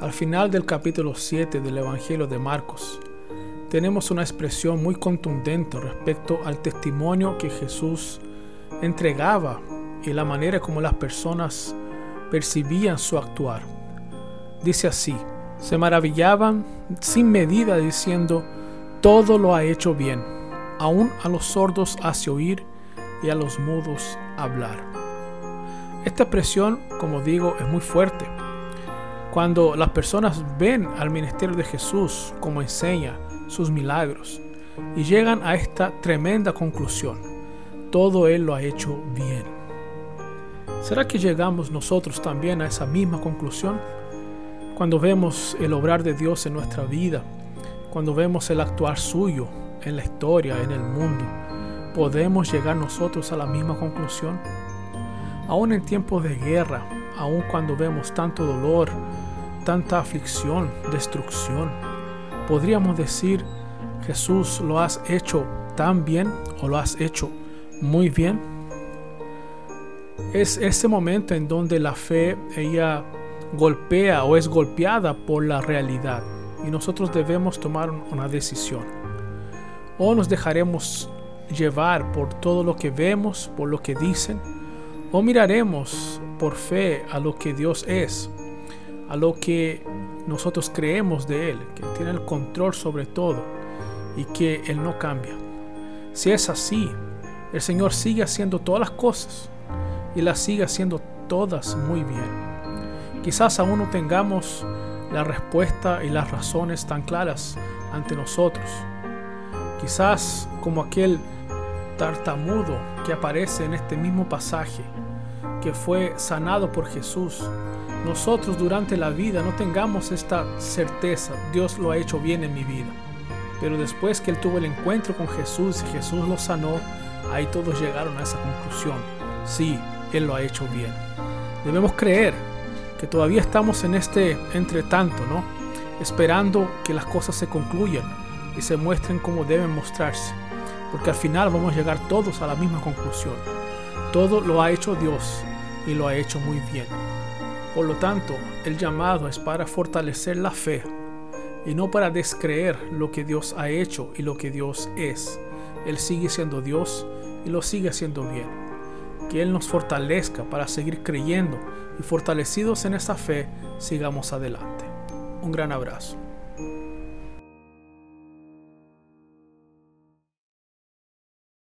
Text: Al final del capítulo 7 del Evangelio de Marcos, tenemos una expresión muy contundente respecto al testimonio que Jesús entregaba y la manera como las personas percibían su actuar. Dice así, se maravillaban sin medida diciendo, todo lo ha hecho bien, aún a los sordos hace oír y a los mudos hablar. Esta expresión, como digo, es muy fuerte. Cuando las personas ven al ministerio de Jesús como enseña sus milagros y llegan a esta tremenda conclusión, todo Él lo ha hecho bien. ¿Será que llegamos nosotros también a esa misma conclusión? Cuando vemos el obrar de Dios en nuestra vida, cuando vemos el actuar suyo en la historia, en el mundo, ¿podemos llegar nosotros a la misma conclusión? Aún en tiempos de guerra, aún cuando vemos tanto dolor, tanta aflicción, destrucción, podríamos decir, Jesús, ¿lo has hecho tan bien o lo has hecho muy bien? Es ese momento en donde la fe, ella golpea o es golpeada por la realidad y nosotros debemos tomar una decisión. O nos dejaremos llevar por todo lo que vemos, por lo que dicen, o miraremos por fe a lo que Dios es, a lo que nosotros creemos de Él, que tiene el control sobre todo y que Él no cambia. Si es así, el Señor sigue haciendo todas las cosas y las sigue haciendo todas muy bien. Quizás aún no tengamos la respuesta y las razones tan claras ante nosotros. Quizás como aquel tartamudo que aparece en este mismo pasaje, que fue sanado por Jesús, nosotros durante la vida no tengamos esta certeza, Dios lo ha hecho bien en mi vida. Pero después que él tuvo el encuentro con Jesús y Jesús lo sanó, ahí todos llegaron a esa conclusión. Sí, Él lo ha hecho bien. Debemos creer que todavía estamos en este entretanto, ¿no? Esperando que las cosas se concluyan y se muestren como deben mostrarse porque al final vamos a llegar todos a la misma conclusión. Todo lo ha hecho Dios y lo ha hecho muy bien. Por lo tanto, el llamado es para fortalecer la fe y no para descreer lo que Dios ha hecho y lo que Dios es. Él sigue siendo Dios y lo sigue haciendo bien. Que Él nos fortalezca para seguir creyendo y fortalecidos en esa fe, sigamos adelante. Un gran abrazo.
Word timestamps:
Al 0.00 0.12
final 0.12 0.50
del 0.50 0.66
capítulo 0.66 1.14
7 1.14 1.62
del 1.62 1.78
Evangelio 1.78 2.26
de 2.26 2.38
Marcos, 2.38 3.00
tenemos 3.70 4.10
una 4.10 4.20
expresión 4.20 4.82
muy 4.82 4.94
contundente 4.94 5.80
respecto 5.80 6.40
al 6.44 6.58
testimonio 6.60 7.38
que 7.38 7.48
Jesús 7.48 8.20
entregaba 8.82 9.58
y 10.02 10.12
la 10.12 10.22
manera 10.26 10.60
como 10.60 10.82
las 10.82 10.92
personas 10.92 11.74
percibían 12.30 12.98
su 12.98 13.16
actuar. 13.16 13.62
Dice 14.62 14.86
así, 14.86 15.16
se 15.58 15.78
maravillaban 15.78 16.66
sin 17.00 17.30
medida 17.30 17.78
diciendo, 17.78 18.44
todo 19.00 19.38
lo 19.38 19.54
ha 19.54 19.64
hecho 19.64 19.94
bien, 19.94 20.22
aún 20.78 21.10
a 21.22 21.30
los 21.30 21.46
sordos 21.46 21.96
hace 22.02 22.28
oír 22.28 22.62
y 23.22 23.30
a 23.30 23.34
los 23.34 23.58
mudos 23.58 24.18
hablar. 24.36 24.78
Esta 26.04 26.24
expresión, 26.24 26.80
como 27.00 27.22
digo, 27.22 27.56
es 27.58 27.66
muy 27.66 27.80
fuerte. 27.80 28.26
Cuando 29.36 29.76
las 29.76 29.90
personas 29.90 30.42
ven 30.58 30.88
al 30.98 31.10
ministerio 31.10 31.54
de 31.54 31.62
Jesús 31.62 32.32
como 32.40 32.62
enseña 32.62 33.18
sus 33.48 33.70
milagros 33.70 34.40
y 34.96 35.02
llegan 35.02 35.42
a 35.42 35.54
esta 35.54 35.92
tremenda 36.00 36.54
conclusión, 36.54 37.18
todo 37.92 38.28
Él 38.28 38.46
lo 38.46 38.54
ha 38.54 38.62
hecho 38.62 38.98
bien. 39.14 39.44
¿Será 40.80 41.06
que 41.06 41.18
llegamos 41.18 41.70
nosotros 41.70 42.22
también 42.22 42.62
a 42.62 42.66
esa 42.66 42.86
misma 42.86 43.20
conclusión? 43.20 43.78
Cuando 44.74 44.98
vemos 44.98 45.54
el 45.60 45.74
obrar 45.74 46.02
de 46.02 46.14
Dios 46.14 46.46
en 46.46 46.54
nuestra 46.54 46.84
vida, 46.84 47.22
cuando 47.92 48.14
vemos 48.14 48.48
el 48.48 48.58
actuar 48.58 48.98
suyo 48.98 49.48
en 49.82 49.96
la 49.96 50.04
historia, 50.04 50.62
en 50.62 50.70
el 50.70 50.80
mundo, 50.80 51.26
¿podemos 51.94 52.50
llegar 52.50 52.76
nosotros 52.76 53.30
a 53.32 53.36
la 53.36 53.44
misma 53.44 53.78
conclusión? 53.78 54.40
Aún 55.46 55.74
en 55.74 55.84
tiempos 55.84 56.22
de 56.22 56.36
guerra, 56.36 56.88
aún 57.18 57.42
cuando 57.50 57.76
vemos 57.76 58.12
tanto 58.14 58.46
dolor, 58.46 58.90
tanta 59.66 59.98
aflicción, 59.98 60.70
destrucción, 60.92 61.70
podríamos 62.46 62.96
decir, 62.96 63.44
Jesús, 64.06 64.60
¿lo 64.60 64.78
has 64.78 65.02
hecho 65.08 65.44
tan 65.76 66.04
bien 66.04 66.32
o 66.62 66.68
lo 66.68 66.78
has 66.78 66.98
hecho 67.00 67.28
muy 67.82 68.08
bien? 68.08 68.40
Es 70.32 70.56
ese 70.56 70.86
momento 70.86 71.34
en 71.34 71.48
donde 71.48 71.80
la 71.80 71.94
fe, 71.94 72.38
ella 72.56 73.04
golpea 73.54 74.22
o 74.22 74.36
es 74.36 74.46
golpeada 74.46 75.14
por 75.14 75.44
la 75.44 75.60
realidad 75.60 76.22
y 76.64 76.70
nosotros 76.70 77.12
debemos 77.12 77.58
tomar 77.58 77.90
una 77.90 78.28
decisión. 78.28 78.84
O 79.98 80.14
nos 80.14 80.28
dejaremos 80.28 81.10
llevar 81.50 82.12
por 82.12 82.34
todo 82.34 82.62
lo 82.62 82.76
que 82.76 82.90
vemos, 82.90 83.50
por 83.56 83.68
lo 83.68 83.82
que 83.82 83.96
dicen, 83.96 84.40
o 85.10 85.22
miraremos 85.22 86.20
por 86.38 86.54
fe 86.54 87.04
a 87.10 87.18
lo 87.18 87.34
que 87.34 87.52
Dios 87.52 87.84
es, 87.88 88.30
a 89.08 89.16
lo 89.16 89.34
que 89.34 89.82
nosotros 90.26 90.70
creemos 90.74 91.26
de 91.26 91.50
Él, 91.50 91.58
que 91.74 91.82
tiene 91.96 92.10
el 92.10 92.24
control 92.24 92.74
sobre 92.74 93.06
todo 93.06 93.42
y 94.16 94.24
que 94.24 94.62
Él 94.66 94.82
no 94.82 94.98
cambia. 94.98 95.34
Si 96.12 96.32
es 96.32 96.48
así, 96.48 96.90
el 97.52 97.60
Señor 97.60 97.92
sigue 97.92 98.22
haciendo 98.22 98.58
todas 98.58 98.80
las 98.80 98.90
cosas 98.90 99.48
y 100.14 100.22
las 100.22 100.38
sigue 100.38 100.64
haciendo 100.64 101.00
todas 101.28 101.76
muy 101.76 102.02
bien. 102.02 103.22
Quizás 103.22 103.58
aún 103.58 103.78
no 103.78 103.90
tengamos 103.90 104.64
la 105.12 105.24
respuesta 105.24 106.04
y 106.04 106.10
las 106.10 106.30
razones 106.30 106.86
tan 106.86 107.02
claras 107.02 107.56
ante 107.92 108.16
nosotros. 108.16 108.68
Quizás 109.80 110.48
como 110.60 110.82
aquel 110.82 111.18
tartamudo 111.98 112.78
que 113.04 113.12
aparece 113.12 113.64
en 113.64 113.74
este 113.74 113.96
mismo 113.96 114.28
pasaje, 114.28 114.82
que 115.62 115.72
fue 115.72 116.14
sanado 116.16 116.70
por 116.70 116.86
Jesús, 116.86 117.42
nosotros 118.04 118.58
durante 118.58 118.96
la 118.96 119.10
vida 119.10 119.42
no 119.42 119.54
tengamos 119.54 120.12
esta 120.12 120.44
certeza, 120.60 121.32
Dios 121.52 121.78
lo 121.78 121.90
ha 121.90 121.96
hecho 121.96 122.18
bien 122.18 122.44
en 122.44 122.54
mi 122.54 122.64
vida. 122.64 122.88
Pero 123.60 123.76
después 123.78 124.20
que 124.20 124.30
él 124.30 124.40
tuvo 124.40 124.58
el 124.58 124.66
encuentro 124.66 125.16
con 125.16 125.28
Jesús 125.28 125.82
y 125.82 125.92
Jesús 125.92 126.28
lo 126.28 126.38
sanó, 126.38 126.80
ahí 127.32 127.46
todos 127.46 127.80
llegaron 127.80 128.16
a 128.18 128.22
esa 128.22 128.38
conclusión. 128.38 128.96
Sí, 129.44 129.78
Él 130.12 130.26
lo 130.26 130.34
ha 130.34 130.42
hecho 130.42 130.66
bien. 130.74 130.92
Debemos 131.64 131.92
creer 131.92 132.34
que 133.00 133.06
todavía 133.06 133.40
estamos 133.40 133.82
en 133.84 133.94
este 133.94 134.36
entretanto, 134.52 135.24
¿no? 135.28 135.42
Esperando 136.00 136.70
que 136.84 136.94
las 136.94 137.06
cosas 137.06 137.34
se 137.34 137.46
concluyan 137.46 138.04
y 138.56 138.62
se 138.62 138.76
muestren 138.76 139.18
como 139.18 139.44
deben 139.44 139.70
mostrarse 139.70 140.34
porque 140.90 141.10
al 141.10 141.16
final 141.16 141.50
vamos 141.50 141.72
a 141.72 141.76
llegar 141.76 141.98
todos 142.08 142.40
a 142.42 142.46
la 142.46 142.54
misma 142.54 142.80
conclusión. 142.80 143.34
Todo 144.12 144.40
lo 144.40 144.62
ha 144.62 144.70
hecho 144.70 144.94
Dios 144.94 145.42
y 145.86 145.94
lo 145.94 146.08
ha 146.08 146.14
hecho 146.14 146.40
muy 146.40 146.58
bien. 146.72 146.86
Por 147.74 147.86
lo 147.86 147.94
tanto, 147.96 148.34
el 148.64 148.78
llamado 148.78 149.28
es 149.28 149.38
para 149.38 149.66
fortalecer 149.66 150.36
la 150.36 150.50
fe 150.50 150.82
y 151.66 151.74
no 151.74 151.90
para 151.90 152.10
descreer 152.10 152.78
lo 152.92 153.10
que 153.10 153.24
Dios 153.24 153.54
ha 153.58 153.68
hecho 153.68 154.12
y 154.16 154.22
lo 154.22 154.36
que 154.36 154.50
Dios 154.50 154.88
es. 154.96 155.38
Él 155.84 155.98
sigue 155.98 156.28
siendo 156.28 156.62
Dios 156.62 157.06
y 157.44 157.50
lo 157.50 157.62
sigue 157.62 157.90
haciendo 157.90 158.22
bien. 158.22 158.48
Que 159.30 159.42
Él 159.42 159.52
nos 159.52 159.66
fortalezca 159.66 160.44
para 160.44 160.68
seguir 160.68 161.02
creyendo 161.02 161.58
y 161.98 162.02
fortalecidos 162.02 162.84
en 162.84 162.94
esa 162.94 163.14
fe, 163.14 163.46
sigamos 163.78 164.32
adelante. 164.32 164.84
Un 165.42 165.52
gran 165.52 165.72
abrazo. 165.72 166.16